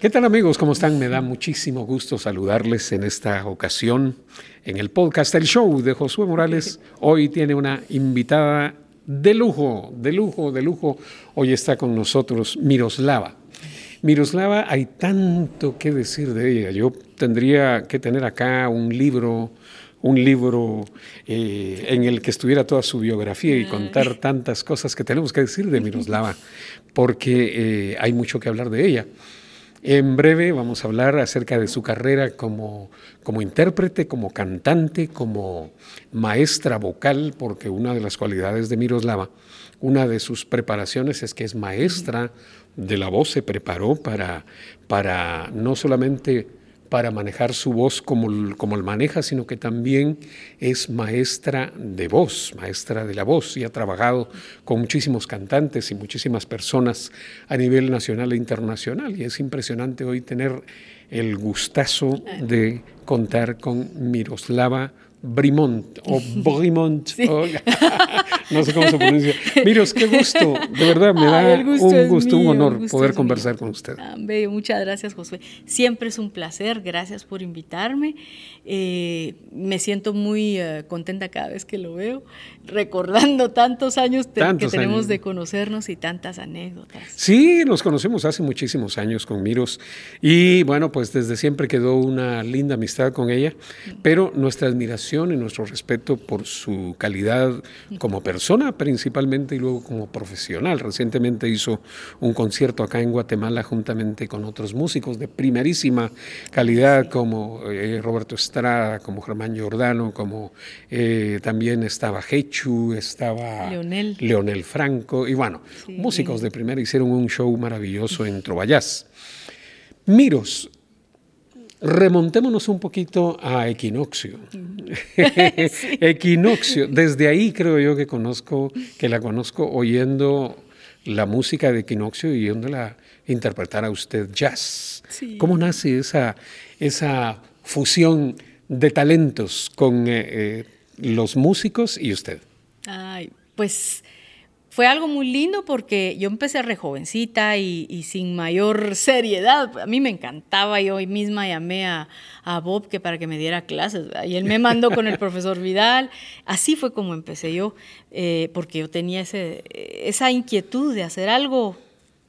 [0.00, 0.56] ¿Qué tal amigos?
[0.56, 0.98] ¿Cómo están?
[0.98, 4.16] Me da muchísimo gusto saludarles en esta ocasión
[4.64, 6.80] en el podcast El Show de Josué Morales.
[7.00, 8.72] Hoy tiene una invitada
[9.04, 10.96] de lujo, de lujo, de lujo.
[11.34, 13.36] Hoy está con nosotros Miroslava.
[14.00, 16.70] Miroslava, hay tanto que decir de ella.
[16.70, 19.50] Yo tendría que tener acá un libro,
[20.00, 20.86] un libro
[21.26, 25.42] eh, en el que estuviera toda su biografía y contar tantas cosas que tenemos que
[25.42, 26.34] decir de Miroslava,
[26.94, 29.06] porque eh, hay mucho que hablar de ella.
[29.82, 32.90] En breve vamos a hablar acerca de su carrera como,
[33.22, 35.70] como intérprete, como cantante, como
[36.12, 39.30] maestra vocal, porque una de las cualidades de Miroslava,
[39.80, 42.30] una de sus preparaciones es que es maestra
[42.76, 44.44] de la voz, se preparó para,
[44.86, 46.46] para no solamente
[46.90, 50.18] para manejar su voz como, como el maneja, sino que también
[50.58, 54.28] es maestra de voz, maestra de la voz, y ha trabajado
[54.64, 57.12] con muchísimos cantantes y muchísimas personas
[57.48, 59.16] a nivel nacional e internacional.
[59.18, 60.62] Y es impresionante hoy tener
[61.10, 64.92] el gustazo de contar con Miroslava
[65.22, 67.10] Brimont o Brimont,
[68.50, 69.34] no sé cómo se pronuncia.
[69.64, 73.94] Miros, qué gusto, de verdad me da un gusto, un honor poder conversar con usted.
[73.98, 75.40] Ah, bello, muchas gracias Josué.
[75.66, 78.16] Siempre es un placer, gracias por invitarme.
[78.64, 82.24] Eh, me siento muy eh, contenta cada vez que lo veo,
[82.66, 87.02] recordando tantos años que tenemos de conocernos y tantas anécdotas.
[87.14, 89.80] Sí, nos conocemos hace muchísimos años con Miros
[90.20, 93.54] y bueno, pues desde siempre quedó una linda amistad con ella,
[94.02, 97.62] pero nuestra admiración y nuestro respeto por su calidad
[97.98, 98.39] como persona
[98.76, 100.80] principalmente y luego como profesional.
[100.80, 101.80] Recientemente hizo
[102.20, 106.10] un concierto acá en Guatemala juntamente con otros músicos de primerísima
[106.50, 110.52] calidad como eh, Roberto Estrada, como Germán Giordano, como
[110.90, 117.28] eh, también estaba Hechu, estaba Leonel, Leonel Franco y bueno, músicos de primera hicieron un
[117.28, 119.06] show maravilloso en Trovallás.
[120.06, 120.70] Miros,
[121.80, 124.38] Remontémonos un poquito a Equinoccio.
[125.16, 130.56] Equinoccio, desde ahí creo yo que conozco, que la conozco oyendo
[131.04, 132.96] la música de Equinoccio y oyéndola
[133.26, 135.02] interpretar a usted jazz.
[135.38, 136.36] ¿Cómo nace esa,
[136.78, 138.36] esa fusión
[138.68, 140.64] de talentos con eh, eh,
[140.98, 142.40] los músicos y usted?
[142.86, 144.04] Ay, pues
[144.70, 149.76] fue algo muy lindo porque yo empecé re jovencita y, sin mayor seriedad.
[149.80, 152.08] A mí me encantaba, yo hoy misma llamé a,
[152.62, 156.10] Bob que para que me diera clases y él me mandó con el profesor Vidal.
[156.44, 157.74] Así fue como empecé yo,
[158.10, 161.76] eh, porque yo tenía ese, esa inquietud de hacer algo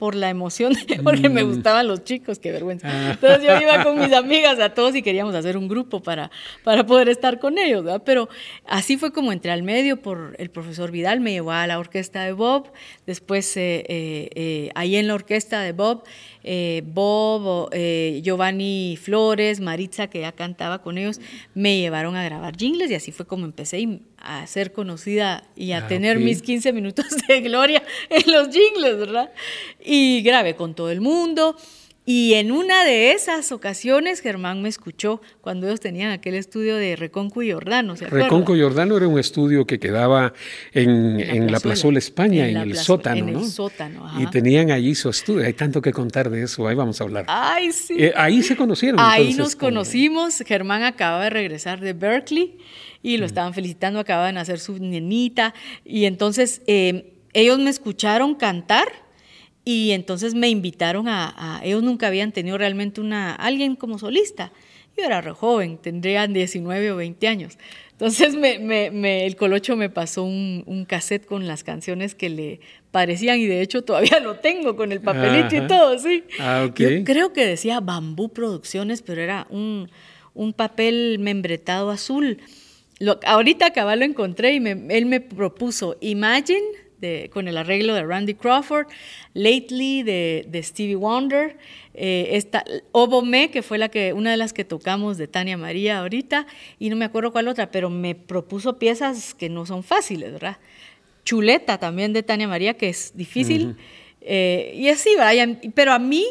[0.02, 0.74] por la emoción,
[1.04, 1.48] porque me mm.
[1.48, 2.88] gustaban los chicos, qué vergüenza.
[2.90, 3.12] Ah.
[3.12, 6.32] Entonces yo iba con mis amigas a todos y queríamos hacer un grupo para,
[6.64, 8.02] para poder estar con ellos, ¿verdad?
[8.04, 8.28] Pero
[8.66, 12.24] así fue como entré al medio por el profesor Vidal, me llevó a la orquesta
[12.24, 12.72] de Bob,
[13.06, 16.04] después eh, eh, eh, ahí en la orquesta de Bob
[16.44, 21.20] eh, Bob, eh, Giovanni Flores, Maritza, que ya cantaba con ellos,
[21.54, 25.80] me llevaron a grabar jingles y así fue como empecé a ser conocida y a
[25.86, 29.32] ah, tener mis 15 minutos de gloria en los jingles, ¿verdad?
[29.84, 31.56] Y grabé con todo el mundo.
[32.04, 36.96] Y en una de esas ocasiones Germán me escuchó cuando ellos tenían aquel estudio de
[36.96, 37.96] Reconco y Jordano.
[37.96, 40.34] ¿se Reconco y Jordano era un estudio que quedaba
[40.74, 43.40] en, en la, Plazuela España, en, el sótano, en ¿no?
[43.42, 45.46] el sótano, Y tenían allí su estudio.
[45.46, 47.26] Hay tanto que contar de eso, ahí vamos a hablar.
[47.28, 47.94] Ay, sí.
[47.98, 49.00] Eh, ahí se conocieron.
[49.00, 50.40] Ahí nos conocimos.
[50.48, 52.58] Germán acaba de regresar de Berkeley
[53.04, 53.28] y lo mm.
[53.28, 55.54] estaban felicitando, acaba de nacer su nenita.
[55.86, 58.88] Y entonces eh, ellos me escucharon cantar
[59.64, 64.52] y entonces me invitaron a, ellos nunca habían tenido realmente una, alguien como solista.
[64.98, 67.58] Yo era re joven, tendrían 19 o 20 años.
[67.92, 72.60] Entonces me, me, el Colocho me pasó un, un, cassette con las canciones que le
[72.90, 76.24] parecían y de hecho todavía lo tengo con el papelito y todo, sí.
[76.40, 77.00] Ah, okay.
[77.00, 79.90] Yo creo que decía Bambú Producciones, pero era un,
[80.34, 82.40] un papel membretado azul.
[82.98, 86.66] Lo, ahorita acá lo encontré y él me propuso Imagine
[87.32, 88.88] con el arreglo de Randy Crawford,
[89.34, 91.58] Lately de, Stevie Wonder,
[91.94, 96.00] eh, esta Obome, que fue la que, una de las que tocamos de Tania María
[96.00, 96.48] ahorita,
[96.80, 100.58] y no me acuerdo cuál otra, pero me propuso piezas que no son fáciles, ¿verdad?
[101.24, 103.76] Chuleta también de Tania María, que es difícil,
[104.22, 105.60] eh, y así, ¿verdad?
[105.74, 106.26] Pero a mí,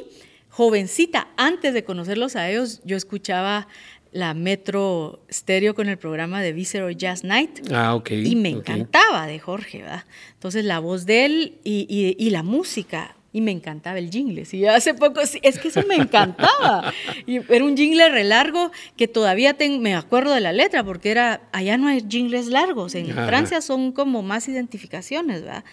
[0.48, 3.68] jovencita, antes de conocerlos a ellos, yo escuchaba
[4.12, 7.60] la Metro Stereo con el programa de Visceral Jazz Night.
[7.72, 8.10] Ah, ok.
[8.10, 10.04] Y me encantaba de Jorge, ¿verdad?
[10.34, 13.16] Entonces la voz de él y, y, la música.
[13.32, 14.44] Y me encantaba el jingle.
[14.50, 16.92] Y hace poco, es que eso me encantaba.
[17.26, 21.42] Y era un jingle re largo que todavía me acuerdo de la letra, porque era,
[21.52, 22.96] allá no hay jingles largos.
[22.96, 25.64] En Francia son como más identificaciones, ¿verdad?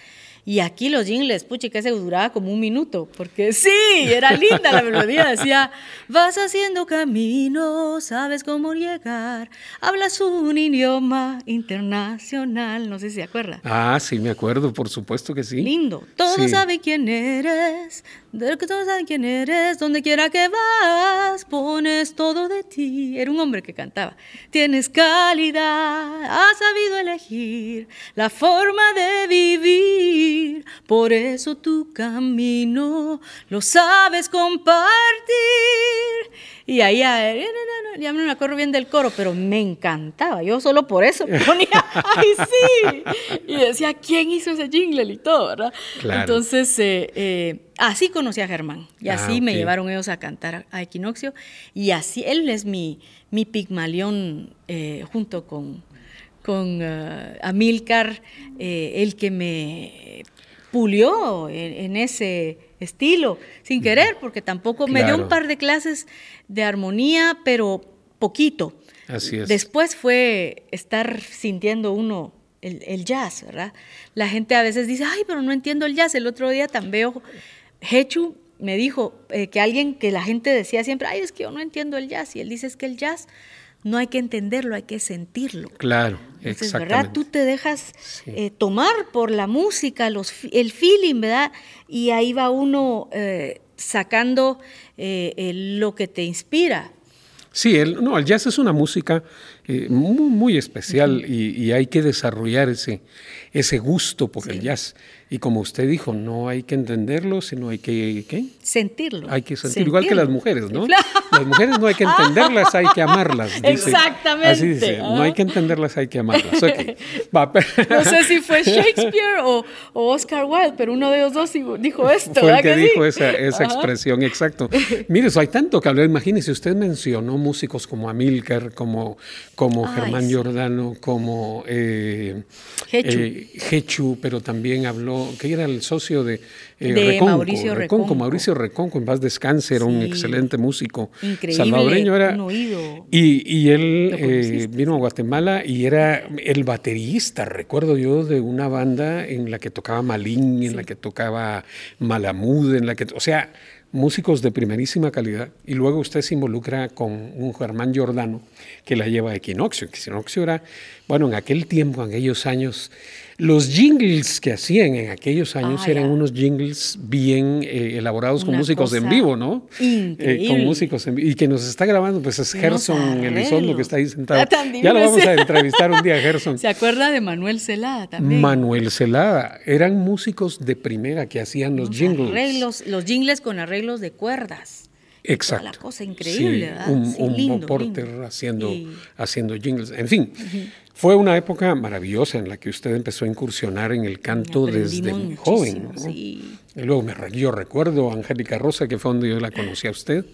[0.47, 3.69] Y aquí los jingles, puche, que se duraba como un minuto, porque sí,
[4.05, 5.25] era linda la melodía.
[5.25, 5.71] Decía,
[6.07, 9.49] vas haciendo camino, sabes cómo llegar,
[9.81, 12.89] hablas un idioma internacional.
[12.89, 13.59] No sé si se acuerda.
[13.65, 15.57] Ah, sí, me acuerdo, por supuesto que sí.
[15.57, 16.07] Lindo.
[16.15, 22.13] Todos saben quién eres, de que todos saben quién eres, donde quiera que vas, pones
[22.13, 23.19] todo de ti.
[23.19, 24.15] Era un hombre que cantaba.
[24.50, 34.30] Tienes calidad, has sabido elegir la forma de vivir, por eso tu camino lo sabes
[34.30, 34.88] compartir.
[36.65, 37.33] Y ahí ya,
[37.97, 40.44] ya no me acuerdo bien del coro, pero me encantaba.
[40.44, 41.85] Yo solo por eso ponía,
[42.15, 43.03] ¡ay sí!
[43.47, 45.73] Y decía, ¿quién hizo ese jingle y todo, verdad?
[46.03, 48.88] Entonces, eh, eh, así conocí a Germán.
[49.00, 51.33] Y así ah, me llevaron ellos a cantar a Equinoccio.
[51.74, 53.00] Y así, él es mi,
[53.31, 55.83] mi Pigmalión eh, junto con,
[56.44, 56.81] con
[57.41, 58.21] Amilcar,
[58.59, 60.24] el que me
[60.71, 66.07] pulió en ese estilo, sin querer, porque tampoco me dio un par de clases
[66.47, 67.81] de armonía, pero
[68.19, 68.73] poquito.
[69.07, 69.47] Así es.
[69.47, 73.73] Después fue estar sintiendo uno el, jazz, ¿verdad?
[74.13, 76.15] La gente a veces dice, ay, pero no entiendo el jazz.
[76.15, 77.21] El otro día también veo,
[77.81, 81.51] Hechu me dijo eh, que alguien que la gente decía siempre, ay, es que yo
[81.51, 82.35] no entiendo el jazz.
[82.35, 83.27] Y él dice, es que el jazz
[83.83, 85.69] no hay que entenderlo, hay que sentirlo.
[85.69, 87.12] Claro, Entonces, ¿verdad?
[87.13, 87.94] Tú te dejas
[88.25, 91.51] eh, tomar por la música, los, el feeling, ¿verdad?
[91.88, 94.59] Y ahí va uno eh, sacando
[94.97, 96.91] lo que te inspira.
[97.57, 99.24] Sí, el, no, el jazz es una música
[99.89, 103.01] muy, muy, especial y, y, hay que desarrollar ese,
[103.51, 104.95] ese gusto por el jazz.
[105.31, 108.45] Y como usted dijo, no hay que entenderlo, sino hay que ¿qué?
[108.62, 109.25] sentirlo.
[109.31, 110.86] Hay que sentirlo, igual que las mujeres, ¿no?
[111.37, 113.51] Las mujeres no hay que entenderlas, hay que amarlas.
[113.63, 114.49] Exactamente.
[114.49, 116.61] Así dice, no hay que entenderlas, hay que amarlas.
[117.89, 119.63] no sé si fue Shakespeare o,
[119.93, 122.39] Oscar Wilde, pero uno de los dos dijo esto.
[122.39, 124.69] Fue el que, dijo esa, esa expresión, exacto.
[125.07, 126.05] Mire, hay tanto que hablar.
[126.05, 129.17] Imagínese, usted mencionó músicos como Amilcar, como,
[129.55, 132.43] como Germán Giordano, como eh,
[132.91, 136.41] Hechu, eh, pero también habló que era el socio de,
[136.79, 138.15] eh, Mauricio Reconco.
[138.15, 142.15] Mauricio Reconco, en paz descanse, era un excelente músico Increíble, salvadoreño.
[142.15, 148.24] Era, un oído y, él eh, vino a Guatemala y era el baterista, recuerdo yo,
[148.24, 151.63] de una banda en la que tocaba Malín, en la que tocaba
[152.00, 153.51] Malamud, en la que, o sea,
[153.91, 155.50] músicos de primerísima calidad.
[155.65, 158.41] Y luego usted se involucra con un Germán Giordano
[158.85, 159.88] que la lleva a Equinoccio.
[159.88, 160.63] Equinoccio era,
[161.07, 162.91] bueno, en aquel tiempo, en aquellos años,
[163.37, 168.55] los jingles que hacían en aquellos años ah, eran unos jingles bien eh, elaborados con
[168.55, 169.67] músicos en vivo, ¿no?
[169.79, 171.29] Eh, con músicos en vivo.
[171.29, 174.43] Y que nos está grabando, pues es Gerson Elizondo que está ahí sentado.
[174.81, 176.57] Ya, lo vamos a entrevistar un día, Gerson.
[176.57, 178.41] ¿Se acuerda de Manuel Celada también?
[178.41, 179.59] Manuel Celada.
[179.65, 182.87] Eran músicos de primera que hacían los, jingles.
[182.87, 184.87] los jingles con arreglos de cuerdas.
[185.23, 185.65] Exacto.
[185.65, 186.89] La cosa increíble, ¿verdad?
[186.89, 188.73] Un, un haciendo,
[189.17, 189.91] haciendo jingles.
[189.91, 190.31] En fin,
[190.97, 195.13] fue una época maravillosa en la que usted empezó a incursionar en el canto desde
[195.13, 195.91] muy joven.
[196.07, 199.91] Y luego me, yo recuerdo a Angélica Rosa, que fue donde yo la conocí a
[199.91, 200.25] usted,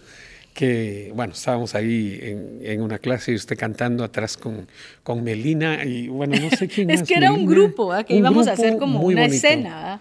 [0.53, 2.17] que, bueno, estábamos ahí
[2.61, 4.65] en, una clase y usted cantando atrás con,
[5.03, 8.53] con Melina y, bueno, no sé quién Es que era un grupo, que íbamos a
[8.53, 9.99] hacer como una escena,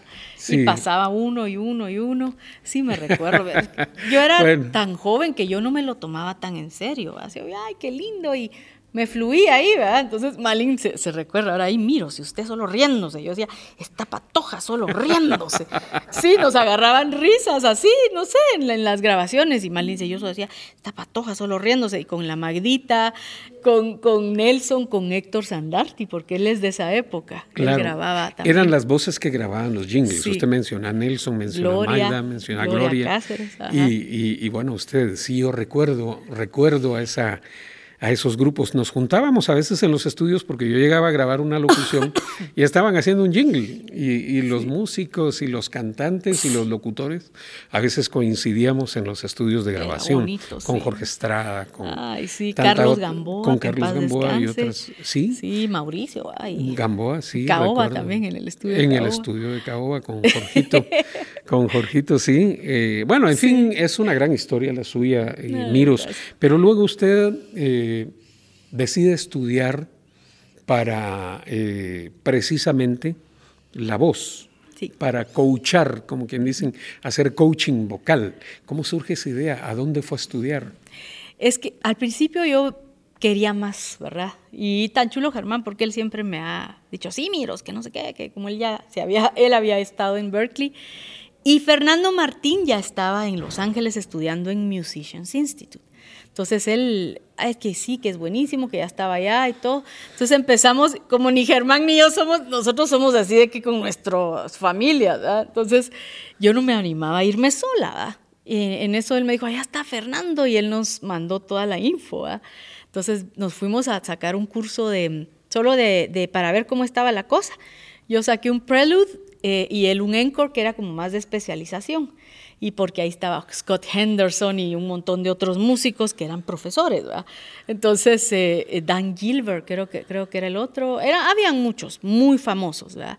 [0.48, 2.36] y pasaba uno y uno y uno.
[2.62, 3.50] Sí, me recuerdo.
[4.12, 7.18] Yo era tan joven que yo no me lo tomaba tan en serio.
[7.18, 8.32] Así, ay, qué lindo.
[8.36, 8.52] Y
[8.92, 10.00] me fluía ahí, ¿verdad?
[10.00, 14.60] Entonces Malin se, recuerda, ahora ahí miro, si usted solo riéndose, yo decía, esta patoja
[14.60, 15.66] solo riéndose.
[16.10, 20.48] Sí, nos agarraban risas así, no sé, en, las grabaciones, y Malin yo solo decía,
[20.76, 23.14] esta patoja solo riéndose, y con la Magdita,
[23.62, 27.78] con, con Nelson, con Héctor Sandarti, porque él es de esa época, claro.
[27.78, 28.56] él grababa también.
[28.56, 32.62] Eran las voces que grababan los jingles, usted menciona a Nelson, menciona a Magda, menciona
[32.62, 33.22] a Gloria,
[33.72, 37.40] y, y bueno, usted, sí, yo recuerdo, recuerdo a esa
[38.02, 38.74] a esos grupos.
[38.74, 42.12] Nos juntábamos a veces en los estudios porque yo llegaba a grabar una locución
[42.56, 43.86] y estaban haciendo un jingle.
[43.94, 47.30] Y, los músicos y los cantantes y los locutores
[47.70, 50.26] a veces coincidíamos en los estudios de grabación
[50.64, 51.88] con Jorge Estrada, con
[52.56, 56.32] Carlos Gamboa, con Carlos Gamboa y otras, sí, sí, Mauricio,
[56.74, 60.84] Gamboa, sí, Caoba también en el estudio, en el estudio de Caoba con Jorgito,
[61.46, 66.08] con Jorgito, sí, eh, bueno, en fin, es una gran historia la suya, eh, Miros,
[66.40, 67.91] pero luego usted eh,
[68.70, 69.88] decide estudiar
[70.66, 73.16] para eh, precisamente
[73.72, 74.48] la voz,
[74.98, 78.34] para coachar, como quien dicen, hacer coaching vocal.
[78.66, 79.68] ¿Cómo surge esa idea?
[79.68, 80.72] ¿A dónde fue a estudiar?
[81.38, 82.78] Es que al principio yo
[83.22, 84.32] quería más, ¿verdad?
[84.50, 87.92] Y tan chulo Germán, porque él siempre me ha dicho, sí, miros, que no sé
[87.92, 90.72] qué, que como él ya se había, él había estado en Berkeley.
[91.44, 95.84] Y Fernando Martín ya estaba en Los Ángeles estudiando en Musicians Institute.
[96.32, 99.84] Entonces él, es que sí, que es buenísimo, que ya estaba allá y todo.
[100.12, 104.56] Entonces empezamos, como ni Germán ni yo somos, nosotros somos así de que con nuestras
[104.56, 105.44] familias, ¿verdad?
[105.46, 105.92] Entonces
[106.38, 108.16] yo no me animaba a irme sola, ¿verdad?
[108.46, 111.78] Y en eso él me dijo, allá está Fernando, y él nos mandó toda la
[111.78, 112.40] info, ¿verdad?
[112.86, 117.26] Entonces nos fuimos a sacar un curso de, solo de, para ver cómo estaba la
[117.26, 117.52] cosa.
[118.08, 122.14] Yo saqué un prelude eh, y él un encore que era como más de especialización.
[122.62, 127.02] Y porque ahí estaba Scott Henderson y un montón de otros músicos que eran profesores,
[127.02, 127.26] ¿verdad?
[127.66, 131.00] Entonces, eh, eh, Dan Gilbert, creo que, creo que era el otro.
[131.00, 133.18] Era, habían muchos, muy famosos, ¿verdad?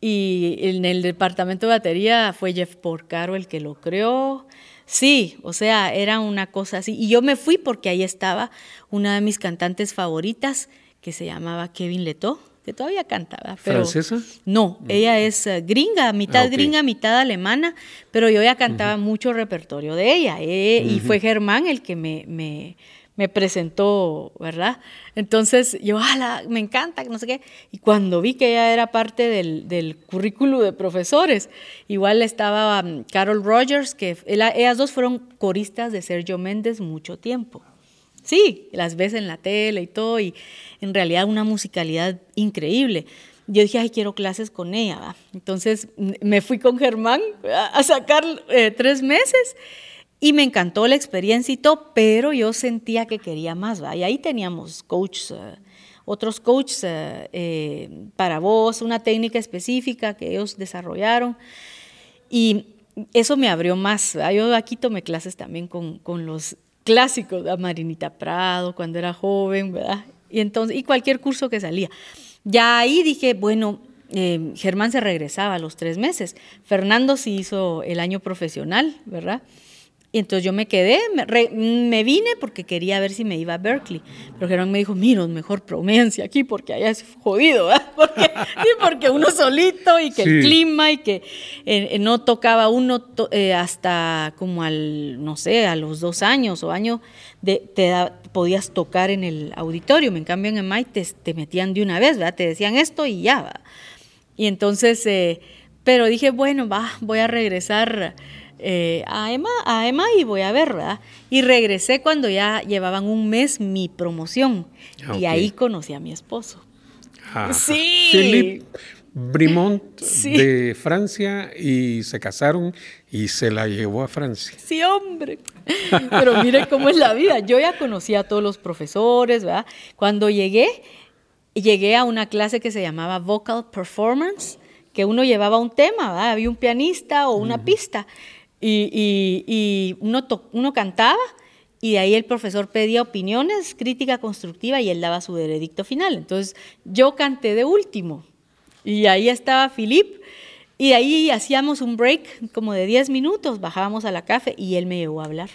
[0.00, 4.46] Y en el departamento de batería fue Jeff Porcaro el que lo creó.
[4.86, 6.96] Sí, o sea, era una cosa así.
[6.98, 8.50] Y yo me fui porque ahí estaba
[8.88, 10.70] una de mis cantantes favoritas
[11.02, 13.56] que se llamaba Kevin Leto, que todavía cantaba.
[13.56, 14.20] ¿Francesa?
[14.44, 17.74] No, ella es eh, gringa, mitad ah, gringa, mitad alemana,
[18.10, 20.36] pero yo ya cantaba mucho repertorio de ella.
[20.40, 22.76] Eh, y fue Germán el que me, me
[23.20, 24.78] me presentó, ¿verdad?
[25.14, 27.42] Entonces yo, ala, me encanta, no sé qué.
[27.70, 31.50] Y cuando vi que ella era parte del, del currículo de profesores,
[31.86, 37.62] igual estaba um, Carol Rogers, que ellas dos fueron coristas de Sergio Méndez mucho tiempo.
[38.22, 40.34] Sí, las ves en la tele y todo, y
[40.80, 43.06] en realidad una musicalidad increíble.
[43.46, 44.98] Yo dije, ay, quiero clases con ella.
[44.98, 45.16] ¿va?
[45.34, 47.20] Entonces me fui con Germán
[47.72, 49.56] a sacar eh, tres meses
[50.20, 53.82] y me encantó la experiencia y todo, pero yo sentía que quería más.
[53.82, 53.96] ¿va?
[53.96, 55.56] Y ahí teníamos coaches, eh,
[56.04, 61.38] otros coaches eh, eh, para voz, una técnica específica que ellos desarrollaron.
[62.28, 62.66] Y
[63.14, 64.16] eso me abrió más.
[64.34, 70.04] Yo aquí tomé clases también con, con los clásicos, Marinita Prado, cuando era joven, ¿verdad?
[70.30, 71.90] Y, entonces, y cualquier curso que salía.
[72.44, 73.80] Ya ahí dije, bueno,
[74.54, 76.36] Germán se regresaba a los tres meses.
[76.64, 79.42] Fernando sí hizo el año profesional, ¿verdad?
[80.12, 80.98] Y entonces yo me quedé,
[81.52, 84.02] me, vine porque quería ver si me iba a Berkeley.
[84.34, 87.92] Pero Germán me dijo, mira, mejor promencia aquí porque allá es jodido, ¿verdad?
[87.96, 91.22] Porque, sí, porque uno solito y que el clima y que
[91.64, 96.72] eh, no tocaba uno eh, hasta como al, no sé, a los dos años o
[96.72, 97.00] año,
[97.42, 97.92] de, te
[98.32, 100.14] podías tocar en el auditorio.
[100.16, 102.34] En cambio en el te, te, metían de una vez, ¿verdad?
[102.34, 103.60] Te decían esto y ya, ¿verdad?
[104.36, 105.40] Y entonces, eh,
[105.84, 108.16] pero dije, bueno, va, voy a regresar
[108.62, 111.00] eh, a, Emma, a Emma y voy a ver, ¿verdad?
[111.30, 114.66] Y regresé cuando ya llevaban un mes mi promoción
[115.06, 116.64] ah, y ahí conocí a mi esposo.
[117.34, 118.08] Ah, sí.
[118.12, 118.66] Philippe
[119.12, 122.74] Brimont de Francia y se casaron
[123.10, 124.56] y se la llevó a Francia.
[124.58, 125.38] Sí, hombre.
[126.10, 127.40] Pero mire cómo es la vida.
[127.40, 129.66] Yo ya conocí a todos los profesores, ¿verdad?
[129.96, 130.82] Cuando llegué,
[131.54, 134.58] llegué a una clase que se llamaba Vocal Performance,
[134.92, 136.30] que uno llevaba un tema, ¿verdad?
[136.30, 138.06] Había un pianista o una pista
[138.60, 141.18] y, uno, uno cantaba
[141.80, 146.14] y de ahí el profesor pedía opiniones, crítica constructiva y él daba su veredicto final.
[146.16, 148.24] Entonces yo canté de último
[148.84, 150.20] y ahí estaba Philip
[150.76, 154.86] y ahí hacíamos un break como de 10 minutos, bajábamos a la café y él
[154.86, 155.50] me llevó a hablar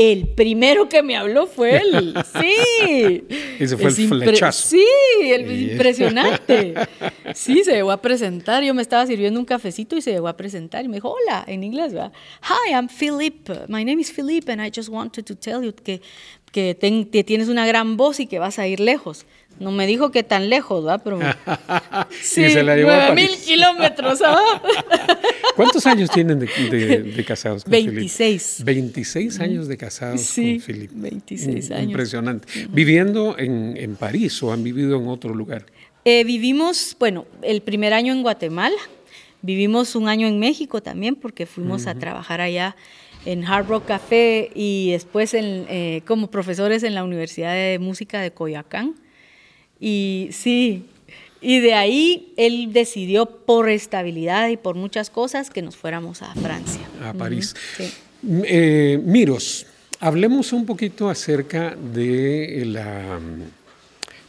[0.00, 2.14] el primero que me habló fue él.
[2.40, 3.24] Sí.
[3.58, 4.68] Ese fue el flechazo.
[4.68, 4.86] Sí,
[5.20, 6.74] el impresionante.
[7.34, 8.64] Sí, se llegó a presentar.
[8.64, 11.44] Yo me estaba sirviendo un cafecito y se llegó a presentar y me dijo, hola,
[11.46, 12.12] en inglés, ¿verdad?
[12.42, 13.48] Hi, I'm Philip.
[13.68, 16.00] My name is Philip and I just wanted to tell you que,
[16.50, 16.74] que,
[17.24, 19.26] tienes una gran voz y que vas a ir lejos.
[19.60, 21.02] No me dijo que tan lejos, ¿verdad?
[21.04, 21.20] Pero
[22.22, 24.22] sí, se la llevó a mil kilómetros.
[24.24, 24.62] ¿ah?
[25.56, 28.62] ¿Cuántos años tienen de, casados con 26.
[28.64, 30.90] 26 años de casados con Philip.
[30.94, 31.90] 26 años.
[31.90, 32.48] Impresionante.
[32.70, 35.66] ¿Viviendo en, París o han vivido en otro lugar?
[36.06, 38.78] Eh, vivimos, bueno, el primer año en Guatemala.
[39.42, 42.76] Vivimos un año en México también porque fuimos a trabajar allá
[43.26, 48.30] en Hard Rock Café y después eh, como profesores en la Universidad de Música de
[48.30, 48.94] Coyoacán.
[49.80, 50.84] Y sí,
[51.40, 56.34] y de ahí él decidió por estabilidad y por muchas cosas que nos fuéramos a
[56.34, 56.82] Francia.
[57.02, 57.54] A París.
[58.22, 59.66] Eh, Miros,
[60.00, 63.18] hablemos un poquito acerca de la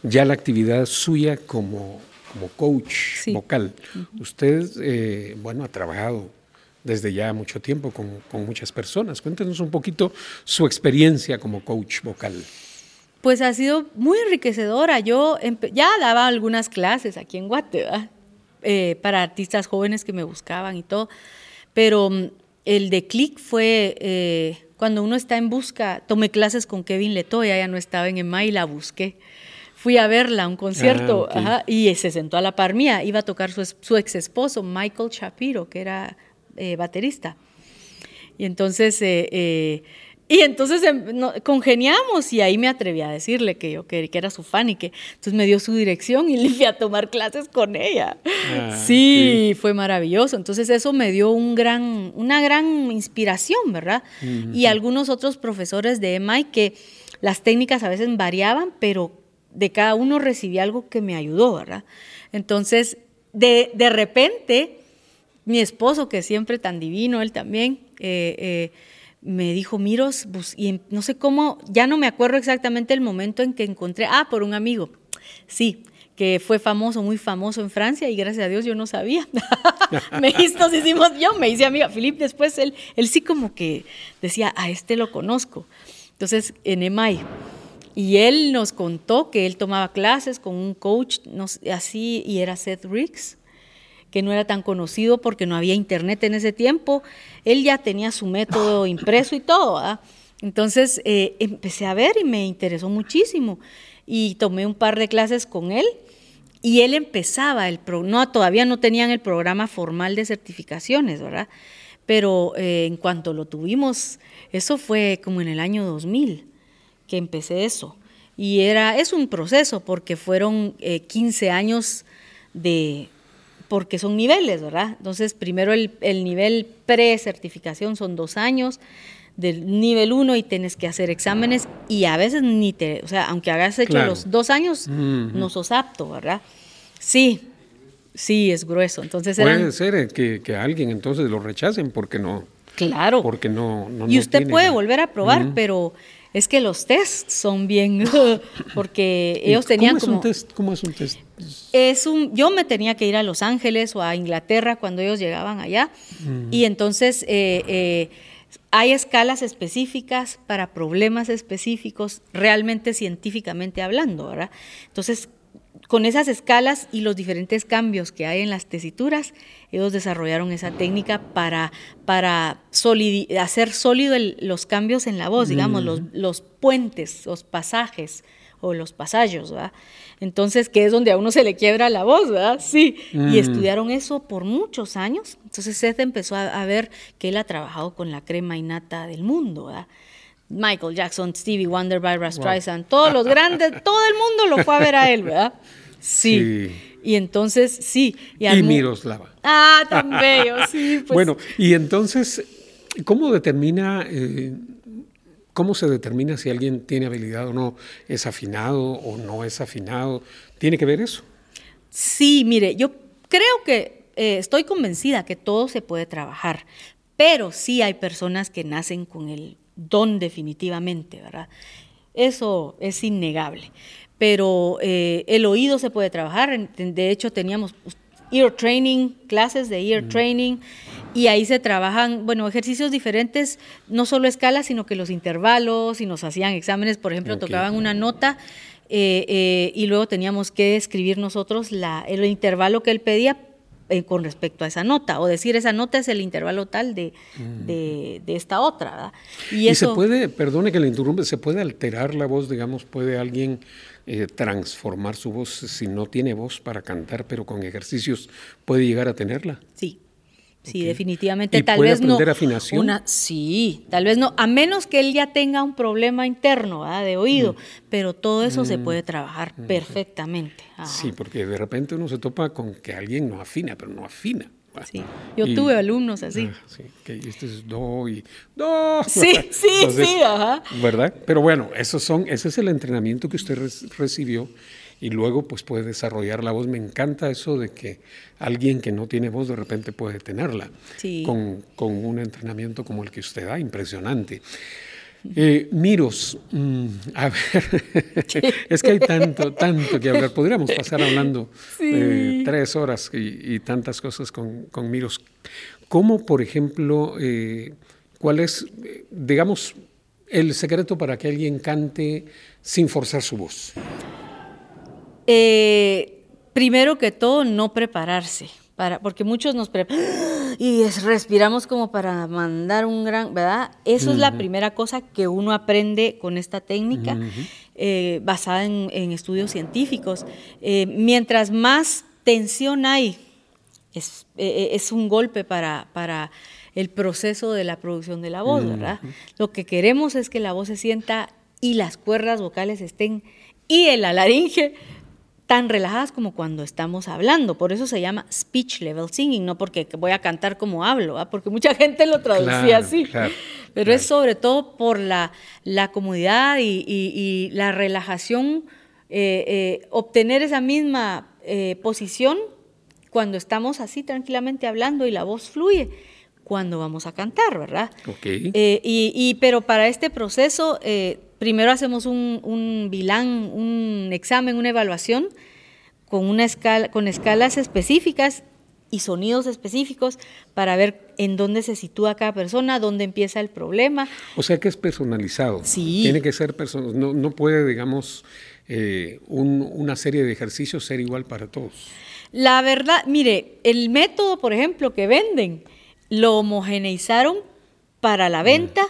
[0.02, 2.00] ya la actividad suya como,
[2.32, 3.72] como coach vocal.
[4.18, 6.30] Usted, eh, bueno, ha trabajado
[6.82, 9.20] desde ya mucho tiempo con, con muchas personas.
[9.20, 10.12] Cuéntenos un poquito
[10.44, 12.42] su experiencia como coach vocal
[13.22, 15.00] pues ha sido muy enriquecedora.
[15.00, 15.38] Yo
[15.72, 18.10] ya daba algunas clases aquí en Guatemala
[18.62, 21.08] eh, para artistas jóvenes que me buscaban y todo,
[21.72, 22.30] pero mm,
[22.64, 27.42] el de Click fue eh, cuando uno está en busca, tomé clases con Kevin Leto,
[27.44, 29.16] ella ya no estaba en EMA y la busqué.
[29.76, 33.02] Fui a verla a un concierto Ah, y se sentó a la par mía.
[33.02, 36.16] Iba a tocar su, su ex esposo, Michael Shapiro, que era
[36.56, 37.36] eh, baterista.
[38.38, 39.00] Y entonces
[40.32, 41.04] y entonces em,
[41.42, 44.76] congeniamos y ahí me atreví a decirle que yo que, que, era su fan y
[44.76, 48.16] que entonces me dio su dirección y le fui a tomar clases con ella.
[48.24, 50.36] Ah, sí, sí, fue maravilloso.
[50.36, 54.04] Entonces eso me dio un gran, una gran inspiración, ¿verdad?
[54.22, 54.54] Uh -huh.
[54.56, 56.76] Y algunos otros profesores de EMI que
[57.20, 59.12] las técnicas a veces variaban, pero
[59.52, 61.84] de cada uno recibí algo que me ayudó, ¿verdad?
[62.32, 62.96] Entonces,
[63.34, 64.78] de, de repente,
[65.44, 68.70] mi esposo, que siempre tan divino, él también, eh, eh,
[69.22, 70.26] me dijo, Miros,
[70.56, 74.26] y no sé cómo, ya no me acuerdo exactamente el momento en que encontré, ah,
[74.28, 74.90] por un amigo,
[75.46, 75.84] sí,
[76.16, 79.26] que fue famoso, muy famoso en Francia y gracias a Dios yo no sabía.
[80.20, 81.88] me nos hicimos, yo me hice amiga.
[81.88, 83.84] Philip después, él, él sí como que
[84.20, 85.66] decía, a este lo conozco.
[86.12, 87.20] Entonces, en EMAI.
[87.94, 91.18] Y él nos contó que él tomaba clases con un coach
[91.70, 93.36] así y era Seth Riggs
[94.12, 97.02] que no era tan conocido porque no había internet en ese tiempo.
[97.44, 99.78] Él ya tenía su método impreso y todo.
[99.78, 100.00] ¿ah?
[100.40, 103.58] Entonces eh, empecé a ver y me interesó muchísimo.
[104.06, 105.86] Y tomé un par de clases con él
[106.60, 111.48] y él empezaba el pro, no todavía no tenían el programa formal de certificaciones, ¿verdad?
[112.06, 114.20] Pero eh, en cuanto lo tuvimos,
[114.52, 116.46] eso fue como en el año 2000
[117.08, 117.96] que empecé eso.
[118.36, 122.04] Y era, es un proceso porque fueron eh, 15 años
[122.54, 123.08] de,
[123.72, 124.96] porque son niveles, ¿verdad?
[124.98, 128.80] Entonces, primero el, el nivel pre-certificación son dos años,
[129.38, 133.30] del nivel uno y tienes que hacer exámenes y a veces ni te, o sea,
[133.30, 134.10] aunque hagas hecho claro.
[134.10, 135.32] los dos años, uh -huh.
[135.32, 136.42] no sos apto, ¿verdad?
[137.00, 137.48] Sí,
[138.14, 139.02] sí, es grueso.
[139.02, 142.44] Entonces Puede eran, ser que, que, alguien entonces lo rechacen porque no.
[142.74, 143.22] Claro.
[143.22, 143.88] Porque no.
[143.88, 145.54] no y usted no puede volver a probar, uh -huh.
[145.54, 145.94] pero
[146.34, 148.04] es que los tests son bien,
[148.74, 150.16] porque ellos tenían ¿Cómo es como...
[150.16, 150.52] un test?
[150.52, 151.18] ¿Cómo es un test?
[151.72, 155.18] Es un, yo me tenía que ir a Los Ángeles o a Inglaterra cuando ellos
[155.18, 156.48] llegaban allá, uh -huh.
[156.50, 158.10] y entonces eh, eh,
[158.70, 164.50] hay escalas específicas para problemas específicos, realmente científicamente hablando, ¿verdad?
[164.88, 165.28] Entonces,
[165.88, 169.34] con esas escalas y los diferentes cambios que hay en las tesituras,
[169.72, 171.72] ellos desarrollaron esa técnica para,
[172.04, 172.62] para
[173.38, 175.86] hacer sólido el, los cambios en la voz, digamos, mm.
[175.86, 178.24] los, los, puentes, los pasajes
[178.62, 179.72] o los pasallos, ¿verdad?
[180.20, 182.58] Entonces, que es donde a uno se le quiebra la voz, ¿verdad?
[182.58, 183.34] Sí, mm.
[183.34, 185.36] y estudiaron eso por muchos años.
[185.44, 189.22] Entonces, Seth empezó a, a ver que él ha trabajado con la crema innata del
[189.22, 189.86] mundo, ¿verdad?
[190.48, 192.88] Michael Jackson, Stevie Wonder, Barbara Streisand, wow.
[192.88, 195.54] todos los grandes, todo el mundo lo fue a ver a él, ¿verdad?
[195.98, 196.38] Sí.
[196.38, 196.98] sí.
[197.02, 198.16] Y entonces, sí.
[198.38, 199.34] Y, y Miroslava.
[199.42, 201.02] Ah, tan bello, sí.
[201.06, 201.14] Pues.
[201.14, 202.44] Bueno, y entonces,
[203.04, 204.52] ¿cómo determina, eh,
[205.52, 207.76] cómo se determina si alguien tiene habilidad o no?
[208.08, 210.22] ¿Es afinado o no es afinado?
[210.58, 211.22] ¿Tiene que ver eso?
[211.90, 212.92] Sí, mire, yo
[213.28, 216.66] creo que eh, estoy convencida que todo se puede trabajar,
[217.16, 221.48] pero sí hay personas que nacen con el don definitivamente, ¿verdad?
[222.14, 223.70] Eso es innegable.
[224.18, 226.68] Pero eh, el oído se puede trabajar.
[226.76, 227.74] De hecho, teníamos
[228.30, 230.08] ear training, clases de ear mm.
[230.08, 230.56] training,
[231.14, 236.06] y ahí se trabajan, bueno, ejercicios diferentes, no solo escalas, sino que los intervalos, y
[236.06, 237.48] nos hacían exámenes, por ejemplo, okay.
[237.48, 238.38] tocaban una nota.
[238.94, 243.38] Eh, eh, y luego teníamos que escribir nosotros la, el intervalo que él pedía
[243.92, 247.12] eh, con respecto a esa nota, o decir esa nota es el intervalo tal de,
[247.36, 247.66] mm.
[247.66, 248.90] de, de esta otra.
[248.92, 249.12] ¿verdad?
[249.50, 253.18] Y, eso, se puede, perdone que le interrumpe, se puede alterar la voz, digamos, puede
[253.18, 253.60] alguien
[254.06, 258.30] eh, transformar su voz si no tiene voz para cantar, pero con ejercicios
[258.64, 259.60] puede llegar a tenerla.
[259.74, 260.00] Sí.
[260.62, 260.84] Sí, okay.
[260.84, 261.58] definitivamente.
[261.58, 262.32] ¿Y tal puede vez aprender no.
[262.32, 262.80] afinación?
[262.80, 267.04] Una, sí, tal vez no, a menos que él ya tenga un problema interno ¿verdad?
[267.04, 267.56] de oído, mm.
[267.88, 268.66] pero todo eso mm.
[268.66, 269.66] se puede trabajar mm.
[269.66, 270.64] perfectamente.
[270.76, 270.86] Ajá.
[270.86, 274.50] Sí, porque de repente uno se topa con que alguien no afina, pero no afina.
[274.90, 275.02] Sí.
[275.36, 276.48] Yo y, tuve alumnos así.
[276.50, 278.24] Ah, sí, que este es do y
[278.56, 279.02] do.
[279.06, 280.62] Sí, sí, Entonces, sí, ajá.
[280.82, 281.14] ¿Verdad?
[281.26, 283.58] Pero bueno, esos son, ese es el entrenamiento que usted
[283.98, 284.48] recibió
[285.02, 286.68] y luego pues puede desarrollar la voz.
[286.68, 287.98] Me encanta eso de que
[288.38, 291.24] alguien que no tiene voz de repente puede tenerla sí.
[291.26, 294.40] con, con, un entrenamiento como el que usted da, impresionante.
[295.34, 297.82] Eh, Miros, mmm, a ver,
[298.68, 300.32] es que hay tanto, tanto que hablar.
[300.32, 301.90] Podríamos pasar hablando sí.
[301.92, 305.20] eh, tres horas y, y, tantas cosas con, con Miros.
[305.88, 307.74] ¿Cómo, por ejemplo, eh,
[308.20, 308.66] cuál es,
[309.10, 309.74] digamos,
[310.28, 312.24] el secreto para que alguien cante
[312.62, 313.74] sin forzar su voz?
[315.26, 318.48] Eh, primero que todo, no prepararse.
[318.76, 320.02] Para, porque muchos nos preparan
[320.58, 323.70] y respiramos como para mandar un gran, ¿verdad?
[323.84, 327.18] Eso es la primera cosa que uno aprende con esta técnica
[327.74, 330.24] eh, basada en, estudios científicos.
[330.62, 333.18] Eh, mientras más tensión hay,
[333.92, 336.30] es, eh, es un golpe para, para
[336.74, 339.00] el proceso de la producción de la voz, ¿verdad?
[339.36, 341.28] Lo que queremos es que la voz se sienta
[341.60, 343.22] y las cuerdas vocales estén
[343.68, 344.74] y en la laringe
[345.52, 347.58] tan relajadas como cuando estamos hablando.
[347.58, 351.50] Por eso se llama speech level singing, no porque voy a cantar como hablo, porque
[351.50, 353.06] mucha gente lo traducía así.
[353.74, 355.30] Pero es sobre todo por la,
[355.64, 358.64] la comodidad y, la relajación,
[359.10, 362.38] eh, eh, obtener esa misma eh, posición
[363.10, 365.90] cuando estamos así tranquilamente hablando y la voz fluye
[366.44, 367.90] cuando vamos a cantar, ¿verdad?
[368.06, 368.50] Okay.
[368.54, 370.80] y, pero para este proceso
[371.42, 375.26] Primero hacemos un, un bilán, un examen, una evaluación
[376.08, 378.44] con, una escala, con escalas específicas
[378.92, 380.20] y sonidos específicos
[380.54, 384.08] para ver en dónde se sitúa cada persona, dónde empieza el problema.
[384.36, 385.62] O sea que es personalizado.
[385.64, 386.02] Sí.
[386.04, 387.12] Tiene que ser personalizado.
[387.12, 388.24] No, no puede, digamos,
[388.68, 391.88] eh, una serie de ejercicios ser igual para todos.
[392.30, 395.64] La verdad, mire, el método, por ejemplo, que venden,
[396.08, 397.38] lo homogeneizaron
[397.98, 398.82] para la venta,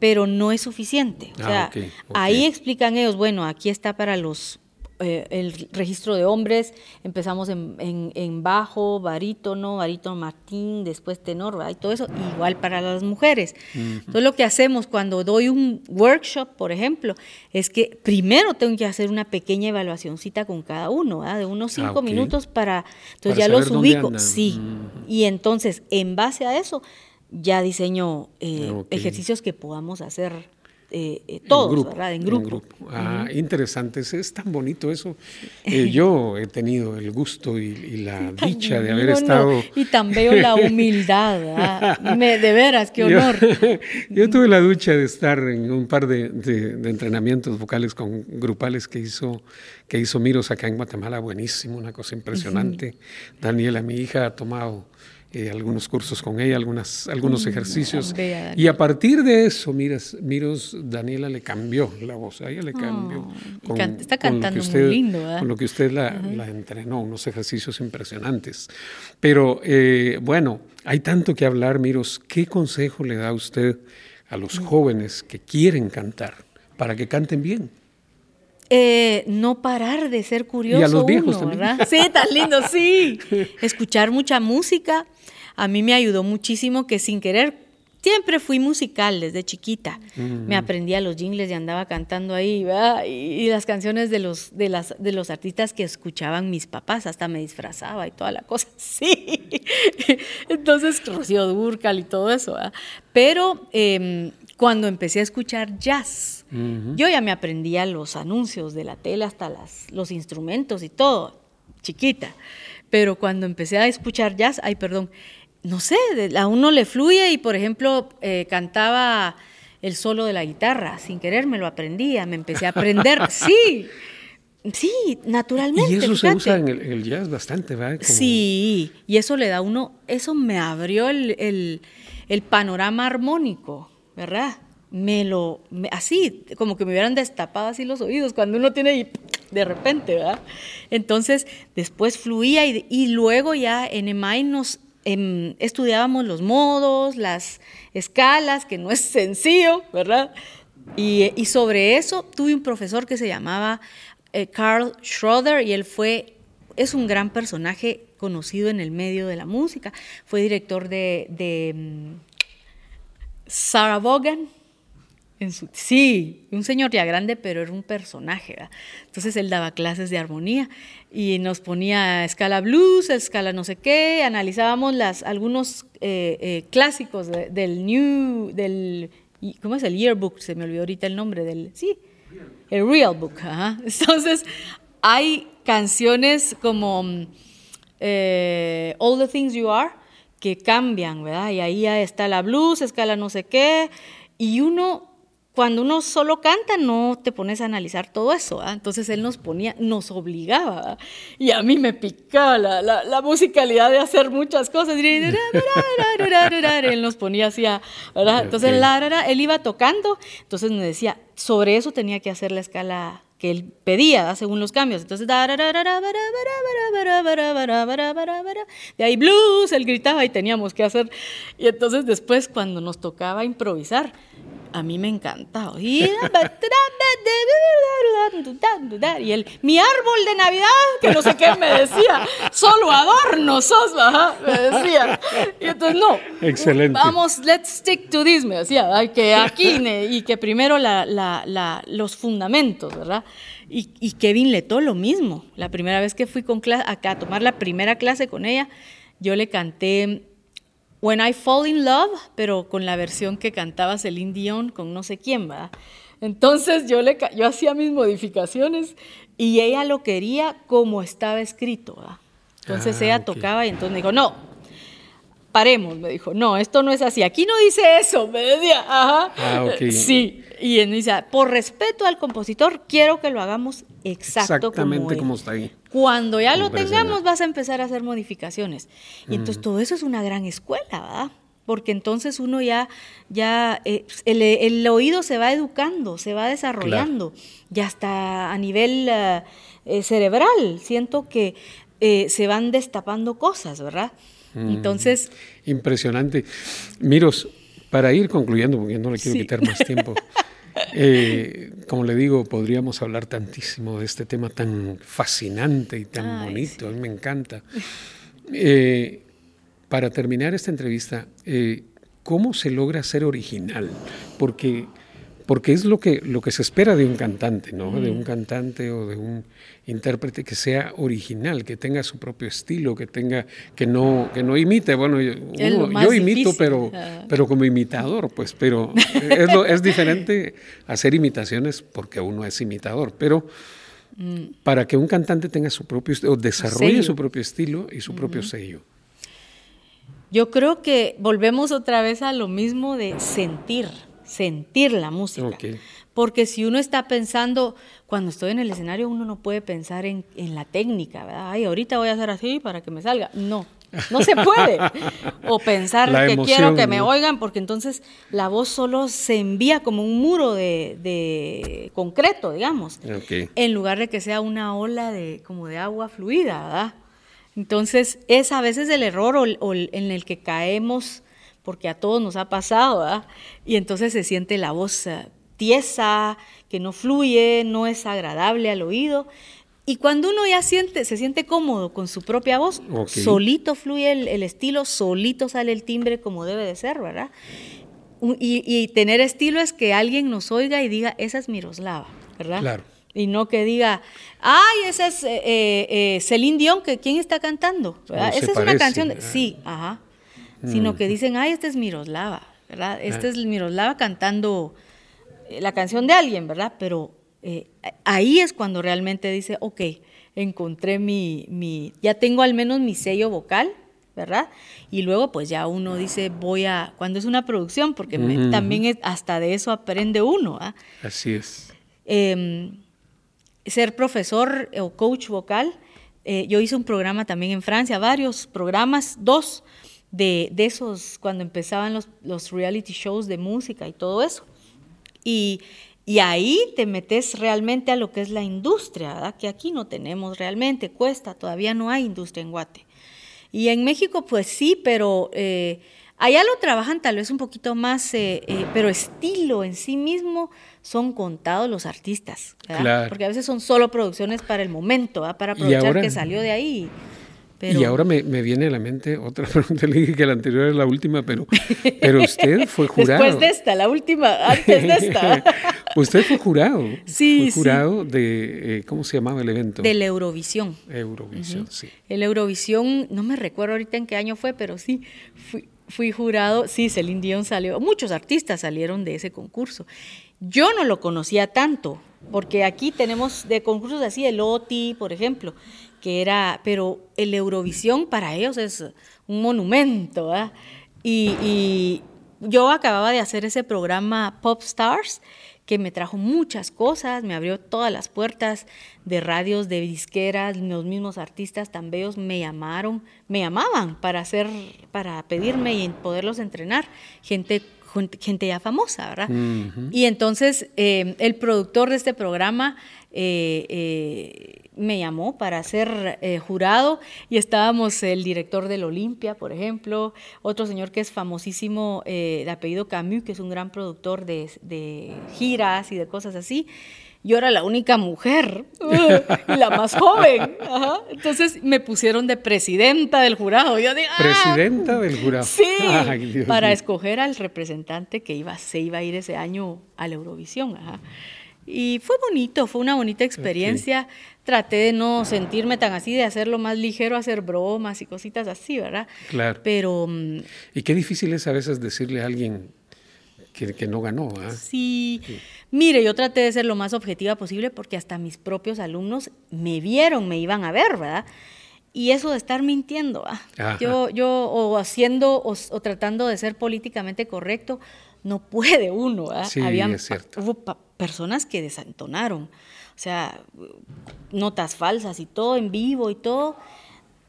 [0.00, 1.32] pero no es suficiente.
[1.38, 4.58] O ah, sea, ahí explican ellos, bueno, aquí está para los
[5.02, 11.92] eh, el registro de hombres, empezamos en, bajo, barítono, barítono Martín, después tenor, y todo
[11.92, 13.54] eso, igual para las mujeres.
[13.74, 17.14] Entonces lo que hacemos cuando doy un workshop, por ejemplo,
[17.50, 21.86] es que primero tengo que hacer una pequeña evaluacióncita con cada uno, de unos ah,
[21.86, 22.84] cinco minutos para,
[23.14, 24.60] entonces ya los ubico, sí,
[25.08, 26.82] y entonces en base a eso
[27.30, 30.32] ya diseño eh, ejercicios que podamos hacer
[30.92, 32.14] eh, eh, todos, ¿verdad?
[32.14, 32.62] En grupo.
[32.90, 35.16] Ah, interesante, es tan bonito eso.
[35.64, 39.62] yo he tenido el gusto y, la dicha de haber estado...
[39.76, 43.36] Y tan veo la humildad, de veras, qué honor.
[44.10, 46.24] Yo, tuve la ducha de estar en un par de,
[46.88, 49.42] entrenamientos vocales con grupales que hizo,
[49.86, 52.96] que hizo Miros acá en Guatemala, buenísimo, una cosa impresionante.
[53.40, 54.86] Daniela, mi hija, ha tomado
[55.32, 58.12] eh, algunos cursos con ella, algunas, algunos mm, ejercicios.
[58.56, 62.72] y a partir de eso, miras, Miros, Daniela le cambió la voz, a ella le
[62.72, 63.28] cambió.
[64.00, 65.20] está cantando muy lindo.
[65.38, 68.68] Con lo que usted la, entrenó, unos ejercicios impresionantes.
[69.20, 72.20] Pero eh, bueno, hay tanto que hablar, Miros.
[72.26, 73.78] ¿Qué consejo le da usted
[74.30, 74.64] a los mm.
[74.64, 76.34] jóvenes que quieren cantar
[76.76, 77.70] para que canten bien?
[78.72, 80.80] Eh, no parar de ser curioso.
[80.80, 81.60] Y a los viejos también.
[81.88, 83.18] Sí, tan lindo, sí.
[83.60, 85.06] Escuchar mucha música.
[85.56, 87.54] A mí me ayudó muchísimo que sin querer,
[88.02, 90.00] siempre fui musical desde chiquita.
[90.16, 92.66] Me aprendía los jingles y andaba cantando ahí,
[93.06, 97.28] y, las canciones de los, de, las, de los artistas que escuchaban mis papás, hasta
[97.28, 98.68] me disfrazaba y toda la cosa.
[98.76, 99.40] Sí.
[100.48, 102.56] Entonces, Rocío Durcal y todo eso.
[103.12, 106.44] Pero em, cuando empecé a escuchar jazz.
[106.50, 111.40] Yo ya me aprendía los anuncios de la tele, hasta las, los instrumentos y todo,
[111.80, 112.34] chiquita.
[112.90, 115.08] Pero cuando empecé a escuchar jazz, ay, perdón,
[115.62, 115.96] no sé,
[116.36, 119.34] a uno le fluye y, por ejemplo, eh, cantaba
[119.80, 123.88] el solo de la guitarra, sin querer me lo aprendía, me empecé a aprender, sí.
[124.74, 124.92] Sí,
[125.24, 125.90] naturalmente.
[125.90, 128.00] Y eso se usa en el, jazz bastante, ¿verdad?
[128.02, 131.80] Sí, y eso le da a uno, eso me abrió el,
[132.28, 133.90] el panorama armónico.
[134.16, 134.58] ¿Verdad?
[134.90, 135.60] Me lo,
[135.92, 139.10] así, como que me hubieran destapado así los oídos cuando uno tiene
[139.50, 140.40] de repente, ¿verdad?
[140.90, 141.46] Entonces,
[141.76, 147.60] después fluía y, luego ya en EMAI nos em, estudiábamos los modos, las
[147.94, 150.32] escalas, que no es sencillo, ¿verdad?
[150.96, 153.80] Y, sobre eso tuve un profesor que se llamaba
[154.32, 156.34] eh, Carl Schroeder y él fue,
[156.76, 159.92] es un gran personaje conocido en el medio de la música,
[160.26, 162.29] fue director de, de mm,
[163.50, 164.48] Sarah Vaughan.
[165.72, 168.56] Sí, un señor ya grande, pero era un personaje.
[169.06, 170.68] Entonces él daba clases de armonía
[171.10, 177.28] y nos ponía escala blues, escala no sé qué, analizábamos las, algunos eh, eh, clásicos
[177.28, 179.10] del New, del,
[179.62, 180.40] ¿cómo es el yearbook?
[180.40, 181.98] Se me olvidó ahorita el nombre del, sí,
[182.68, 183.40] el real book.
[183.82, 184.44] Entonces
[185.00, 187.26] hay canciones como
[187.98, 189.90] eh, All the Things You Are,
[190.40, 191.50] que cambian, ¿verdad?
[191.50, 193.90] Y ahí ya está la blues, escala no sé qué,
[194.38, 195.12] y uno,
[195.54, 198.72] cuando uno solo canta, no te pones a analizar todo eso, ¿verdad?
[198.72, 200.98] Entonces él nos ponía, nos obligaba, ¿verdad?
[201.38, 207.48] y a mí me picaba la, la, musicalidad de hacer muchas cosas, él nos ponía
[207.48, 207.64] así,
[208.14, 208.42] ¿verdad?
[208.42, 208.72] Entonces
[209.28, 213.64] él iba tocando, entonces me decía, sobre eso tenía que hacer la escala que él
[213.84, 215.00] pedía según los cambios.
[215.00, 215.32] Entonces, de
[219.04, 221.10] ahí blues, él gritaba y teníamos que hacer.
[221.56, 224.12] Y entonces después cuando nos tocaba improvisar,
[224.74, 225.72] a mí me encantaba.
[229.20, 230.66] Y él, mi árbol de Navidad,
[231.00, 233.92] que no sé qué me decía, solo adorno sos,
[234.44, 235.20] me decía.
[235.60, 236.18] Y entonces, no.
[236.46, 236.98] Excelente.
[236.98, 239.78] Vamos, let's stick to this, me decía, hay que aquí,
[240.10, 243.24] y que primero la, la, la, los fundamentos, ¿verdad?
[243.68, 245.44] Y, y, Kevin Leto lo mismo.
[245.56, 248.68] La primera vez que fui con acá a tomar la primera clase con ella,
[249.20, 250.24] yo le canté
[251.00, 255.02] When I Fall in Love, pero con la versión que cantaba Celine Dion con no
[255.02, 255.70] sé quién, ¿verdad?
[256.20, 258.96] Entonces yo, le, yo hacía mis modificaciones
[259.36, 262.16] y ella lo quería como estaba escrito, ¿verdad?
[262.60, 264.34] Entonces Ah, ella tocaba y entonces me dijo, no,
[265.50, 269.32] paremos, me dijo, no, esto no es así, aquí no dice eso, me decía, ajá.
[269.36, 269.90] Ah, ok.
[269.90, 274.98] Sí, y él me dice, por respeto al compositor, quiero que lo hagamos exacto Exactamente
[274.98, 275.18] como, él.
[275.18, 275.72] como está ahí.
[275.90, 278.88] Cuando ya lo tengamos, vas a empezar a hacer modificaciones.
[279.28, 281.30] Y entonces todo eso es una gran escuela, ¿verdad?
[281.70, 282.88] Porque entonces uno ya,
[283.28, 287.32] ya eh, el, el oído se va educando, se va desarrollando,
[287.70, 289.42] ya hasta a nivel eh,
[289.86, 290.80] eh, cerebral.
[290.82, 291.54] Siento que
[292.00, 294.10] eh, se van destapando cosas, ¿verdad?
[294.56, 295.30] Entonces,
[295.64, 296.44] Impresionante.
[296.98, 297.46] Miros,
[297.88, 299.42] para ir concluyendo, porque no le quiero Sí.
[299.42, 300.14] quitar más tiempo,
[300.92, 306.46] eh, como le digo, podríamos hablar tantísimo de este tema tan fascinante y tan Ay,
[306.46, 307.62] bonito, a mí me encanta.
[308.52, 309.22] Eh,
[309.90, 311.82] para terminar esta entrevista, eh,
[312.22, 313.90] ¿cómo se logra ser original?
[314.38, 314.86] Porque,
[315.46, 318.00] porque es lo que, lo que se espera de un cantante, ¿no?
[318.00, 319.44] De un cantante o de un
[319.86, 324.56] intérprete que sea original, que tenga su propio estilo, que tenga, que no, que no
[324.56, 324.94] imite.
[324.94, 325.32] Bueno, yo,
[325.76, 326.54] uno- imito, difícil.
[326.56, 326.92] pero,
[327.28, 330.54] pero como imitador, pues, pero es, lo- es diferente
[330.86, 333.44] hacer imitaciones porque uno es imitador, pero
[334.62, 337.02] para que un cantante tenga su propio estilo, o desarrolle sello.
[337.02, 338.82] su propio estilo y su propio sello.
[340.30, 343.88] Yo creo que volvemos otra vez a lo mismo de sentir,
[344.24, 345.56] sentir la música.
[346.14, 350.24] Porque si uno está pensando, cuando estoy en el escenario, uno no puede pensar en,
[350.36, 351.50] en la técnica, ¿verdad?
[351.52, 353.30] Ay, ahorita voy a hacer así para que me salga.
[353.32, 353.64] No,
[354.10, 354.78] no se puede.
[355.48, 357.08] O pensar La que emoción, quiero que me ¿no?
[357.08, 363.00] oigan, porque entonces la voz solo se envía como un muro de, de concreto, digamos
[363.54, 366.94] en lugar de que sea una ola de como de agua fluida, ¿verdad?
[367.60, 371.22] Entonces, es a veces el error o, o en el que caemos,
[371.62, 373.26] porque a todos nos ha pasado, ¿verdad?
[373.66, 376.38] Y entonces se siente la voz eh, tiesa,
[376.70, 379.28] que no fluye, no es agradable al oído.
[379.84, 384.26] Y cuando uno ya siente, se siente cómodo con su propia voz, solito fluye el,
[384.26, 387.28] el estilo, solito sale el timbre como debe de ser, ¿verdad?
[388.38, 392.60] Y, y tener estilo es que alguien nos oiga y diga, esa es Miroslava, ¿verdad?
[392.60, 392.84] Claro.
[393.12, 394.02] Y no que diga,
[394.40, 397.98] ay, esa es eh, eh, eh, Celine Dion, que ¿quién está cantando?
[398.06, 399.08] esa es parece, una canción.
[399.08, 399.20] de-.
[399.20, 400.00] Sí, ajá.
[400.64, 403.00] Sino que dicen, ay, esta es Miroslava, ¿verdad?
[403.02, 403.30] Esta Ah.
[403.30, 404.74] es Miroslava cantando
[405.58, 406.74] la canción de alguien, ¿verdad?
[406.78, 407.10] Pero
[407.42, 407.66] eh,
[408.04, 409.80] ahí es cuando realmente dice, ok,
[410.36, 413.72] encontré mi, mi, ya tengo al menos mi sello vocal,
[414.14, 414.50] ¿verdad?
[414.90, 418.84] Y luego pues ya uno dice, voy a, cuando es una producción, porque me- también
[418.84, 420.74] es- hasta de eso aprende uno, ¿ah?
[421.02, 421.72] Así es.
[422.04, 422.70] eh,
[423.66, 425.72] ser profesor o coach vocal.
[426.24, 429.62] Eh, yo hice un programa también en Francia, varios programas, dos
[430.10, 434.44] de, de esos cuando empezaban los, los reality shows de música y todo eso.
[435.24, 435.60] Y,
[436.06, 439.36] y ahí te metes realmente a lo que es la industria, ¿verdad?
[439.36, 442.86] que aquí no tenemos realmente, cuesta, todavía no hay industria en Guate.
[443.52, 445.80] Y en México, pues sí, pero eh,
[446.20, 450.50] allá lo trabajan tal vez un poquito más, eh, eh, pero estilo en sí mismo
[450.82, 452.82] son contados los artistas, ¿verdad?
[452.82, 453.08] Claro.
[453.08, 455.36] porque a veces son solo producciones para el momento, ¿verdad?
[455.36, 456.88] para aprovechar ahora- que salió de ahí.
[457.58, 459.86] Pero, Y ahora me, me viene a la mente otra pregunta.
[459.86, 461.46] Le dije que la anterior es la última, pero,
[462.00, 463.22] pero usted fue jurado.
[463.22, 465.44] Después de esta, la última, antes de esta.
[465.94, 466.82] usted fue jurado.
[467.04, 467.50] Sí, Fue sí.
[467.52, 469.82] jurado de, eh, ¿cómo se llamaba el evento?
[469.82, 470.74] de la Eurovisión.
[470.88, 471.90] Eurovisión, sí.
[472.08, 475.02] El Eurovisión, no me recuerdo ahorita en qué año fue, pero sí,
[475.50, 479.86] fui, fui jurado, sí, Celine Dion salió, muchos artistas salieron de ese concurso.
[480.40, 482.00] Yo no lo conocía tanto,
[482.30, 485.54] porque aquí tenemos de concursos así, el OTI, por ejemplo,
[486.00, 488.84] que era, pero el Eurovisión para ellos es
[489.26, 490.52] un monumento, ¿verdad?
[491.02, 492.02] Y, y
[492.40, 495.20] yo acababa de hacer ese programa Pop Stars,
[495.66, 498.66] que me trajo muchas cosas, me abrió todas las puertas
[499.04, 504.48] de radios, de disqueras, los mismos artistas tan bellos me llamaron, me llamaban para hacer,
[504.90, 506.86] para pedirme y poderlos entrenar,
[507.22, 507.62] gente,
[508.20, 509.28] gente ya famosa, ¿verdad?
[509.90, 512.76] Y entonces eh, el productor de este programa
[513.12, 519.52] eh, eh, me llamó para ser eh, jurado y estábamos el director del Olimpia, por
[519.52, 524.50] ejemplo, otro señor que es famosísimo de apellido Camus, que es un gran productor de,
[524.62, 526.66] de giras y de cosas así
[527.22, 530.56] yo era la única mujer y la más joven.
[531.10, 533.78] Entonces me pusieron de presidenta del jurado.
[533.78, 534.22] Yo dije, ah".
[534.22, 535.44] presidenta del jurado.
[535.44, 535.64] Sí,
[536.46, 540.78] para escoger al representante que iba, se iba a ir ese año a la Eurovisión.
[541.72, 544.08] Y fue bonito, fue una bonita experiencia.
[544.44, 548.78] Traté de no sentirme tan así, de hacerlo más ligero, hacer bromas y cositas así,
[548.78, 549.06] ¿verdad?
[549.28, 549.60] Claro.
[549.62, 550.06] Pero...
[550.08, 550.40] Mm,
[550.74, 552.70] y qué difícil es a veces decirle a alguien
[553.52, 554.32] que, no ganó.
[554.40, 554.50] ¿ah?
[554.50, 555.20] Sí.
[555.70, 559.80] Mire, yo traté de ser lo más objetiva posible porque hasta mis propios alumnos me
[559.80, 561.26] vieron, me iban a ver, ¿verdad?
[561.92, 563.24] Y eso de estar mintiendo,
[563.80, 567.80] yo, yo o haciendo o, tratando de ser políticamente correcto,
[568.22, 569.28] no puede uno.
[569.28, 569.48] ¿verdad?
[569.48, 570.40] Sí, es cierto.
[570.40, 570.54] Hubo
[571.00, 573.40] personas que desentonaron, o sea,
[574.30, 576.56] notas falsas y todo en vivo y todo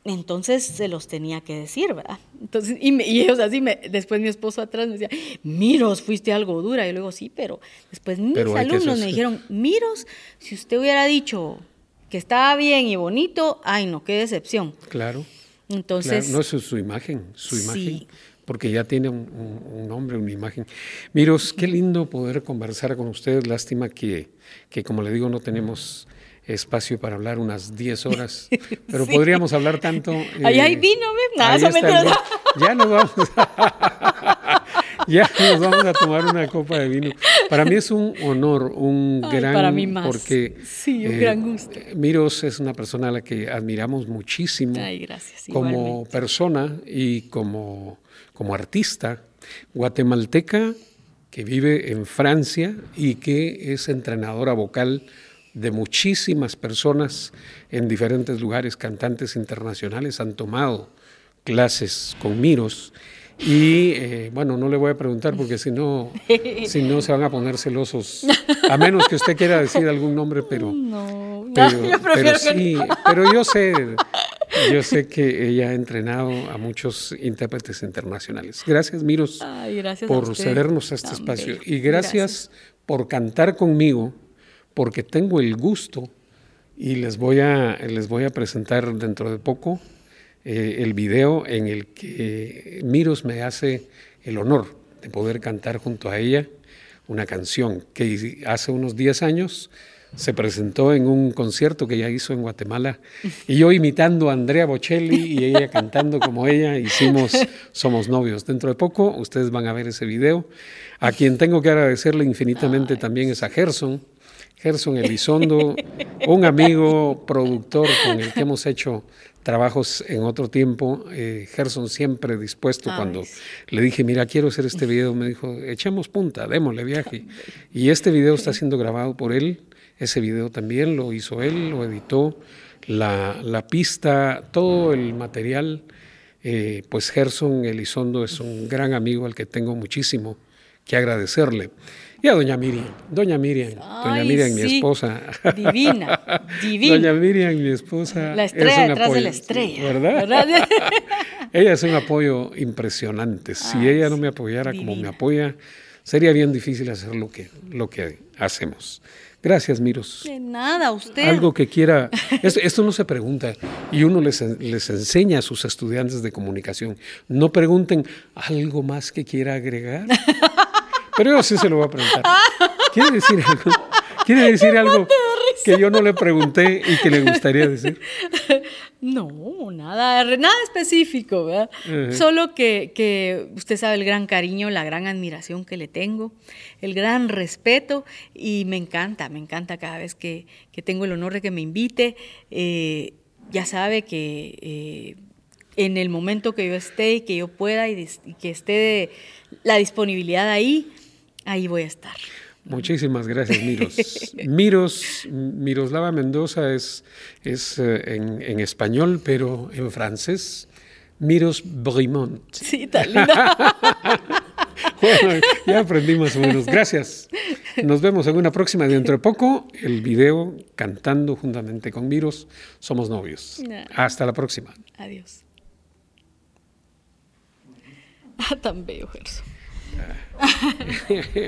[0.04, 2.18] entonces se los tenía que decir, ¿verdad?
[2.40, 5.10] Entonces, y, ellos así, me, después mi esposo atrás me decía,
[5.44, 6.88] Miros, fuiste algo dura.
[6.88, 7.60] Y luego, sí, pero
[7.92, 10.08] después mis alumnos me dijeron, Miros,
[10.40, 11.60] si usted hubiera dicho
[12.10, 14.74] que estaba bien y bonito, ay no, qué decepción.
[14.90, 15.24] Claro.
[15.70, 16.30] Entonces.
[16.30, 18.08] no es su, imagen, su imagen.
[18.46, 20.66] Porque ya tiene un, nombre, una imagen.
[21.14, 23.48] Miros, qué lindo poder conversar con ustedes.
[23.48, 24.30] Lástima que,
[24.70, 26.08] que como le digo, no tenemos
[26.46, 28.50] espacio para hablar unas 10 horas,
[28.88, 30.12] pero podríamos hablar tanto.
[30.44, 31.58] ahí hay vino, nada,
[32.60, 33.14] ya nos vamos
[35.08, 37.12] ya nos vamos a tomar una copa de vino.
[37.50, 40.06] Para mí es un honor, un gran para mí más.
[40.06, 41.80] porque sí, un gran eh, gusto.
[41.96, 48.00] Miros es una persona a la que admiramos muchísimo Ay, gracias, como persona y como
[48.34, 49.22] como artista
[49.74, 50.74] guatemalteca
[51.30, 55.04] que vive en Francia y que es entrenadora vocal
[55.54, 57.34] de muchísimas personas
[57.70, 60.90] en diferentes lugares, cantantes internacionales han tomado
[61.44, 62.94] clases con Miros.
[63.42, 66.12] Y eh, bueno, no le voy a preguntar porque si no,
[66.68, 68.26] si no se van a poner celosos.
[68.70, 73.74] A menos que usted quiera decir algún nombre, pero, no, pero, sí, pero yo sé,
[74.72, 78.64] yo sé que ella ha entrenado a muchos intérpretes internacionales.
[78.66, 79.40] Gracias, Miros,
[80.08, 81.58] por cedernos a este espacio.
[81.66, 82.52] Y gracias.
[82.86, 84.14] por cantar conmigo
[84.74, 86.10] porque tengo el gusto
[86.78, 89.80] y les voy a, les voy a presentar dentro de poco
[90.46, 93.88] eh, el video en el que Miros me hace
[94.24, 96.48] el honor de poder cantar junto a ella
[97.08, 99.70] una canción que hace unos 10 años
[100.16, 103.00] se presentó en un concierto que ella hizo en Guatemala
[103.48, 107.32] y yo imitando a Andrea Bocelli y ella cantando como ella hicimos
[107.72, 108.46] Somos novios.
[108.46, 110.46] Dentro de poco ustedes van a ver ese video.
[111.00, 114.02] A quien tengo que agradecerle infinitamente también es a Gerson,
[114.62, 115.76] Gerson Elizondo,
[116.28, 119.04] un amigo productor con el que hemos hecho
[119.41, 121.04] trabajos en otro tiempo.
[121.12, 123.24] Eh, Gerson siempre dispuesto cuando
[123.69, 127.26] le dije, mira, quiero hacer este video, me dijo, echemos punta, démosle viaje.
[127.74, 129.62] Y este video está siendo grabado por él,
[129.97, 132.38] ese video también lo hizo él, lo editó,
[132.86, 135.82] la, pista, todo el material.
[136.43, 140.38] Eh, pues Gerson Elizondo es un gran amigo al que tengo muchísimo
[140.86, 141.71] que agradecerle.
[142.24, 145.22] Y a doña Miriam, doña Miriam, doña Miriam, mi esposa.
[145.56, 146.22] Divina,
[146.62, 146.96] divina.
[146.96, 148.36] Doña Miriam, mi esposa.
[148.36, 149.84] La estrella detrás de la estrella.
[149.84, 150.68] ¿Verdad?
[151.54, 153.56] ella es un apoyo impresionante.
[153.56, 155.56] Si ella no me apoyara como me apoya,
[156.04, 159.02] sería bien difícil hacer lo que, lo que hacemos.
[159.42, 160.22] Gracias, Miros.
[160.24, 161.28] De nada, usted.
[161.28, 162.12] Algo que quiera.
[162.44, 163.56] Esto, no se pregunta
[163.92, 166.98] y uno les, les, enseña a sus estudiantes de comunicación.
[167.28, 168.06] No pregunten
[168.36, 170.06] algo más que quiera agregar.
[171.24, 172.24] Pero yo sí se lo voy a preguntar.
[172.92, 173.72] ¿Quiere decir algo?
[174.26, 175.08] ¿Quiere decir algo
[175.64, 178.02] que yo no le pregunté y que le gustaría decir?
[179.02, 181.70] No, nada, nada específico, ¿verdad?
[182.12, 186.34] Solo que, usted sabe el gran cariño, la gran admiración que le tengo,
[186.82, 188.04] el gran respeto
[188.34, 190.48] y me encanta, me encanta cada vez que,
[190.84, 192.16] tengo el honor de que me invite.
[192.50, 193.14] Eh,
[193.52, 195.16] ya sabe que eh,
[195.76, 198.08] en el momento que yo esté y que yo pueda y
[198.40, 199.12] que esté
[199.64, 200.92] la disponibilidad ahí,
[201.46, 202.16] Ahí voy a estar.
[202.66, 204.34] Muchísimas gracias, Miros.
[204.48, 207.04] Miros, Miroslava Mendoza es,
[207.44, 210.68] es eh, en, español, pero en francés,
[211.20, 212.42] Miros Brimont.
[212.52, 213.76] Sí, tan linda.
[215.02, 216.66] bueno, ya aprendimos menos.
[216.66, 217.30] Gracias.
[217.84, 218.88] Nos vemos en una próxima.
[218.88, 222.48] Dentro de poco, el video cantando juntamente con Miros.
[222.80, 223.62] Somos novios.
[223.96, 224.74] Hasta la próxima.
[224.98, 225.44] Adiós.
[228.38, 229.51] Ah, tan bello, Gerson.
[230.00, 230.14] Uh,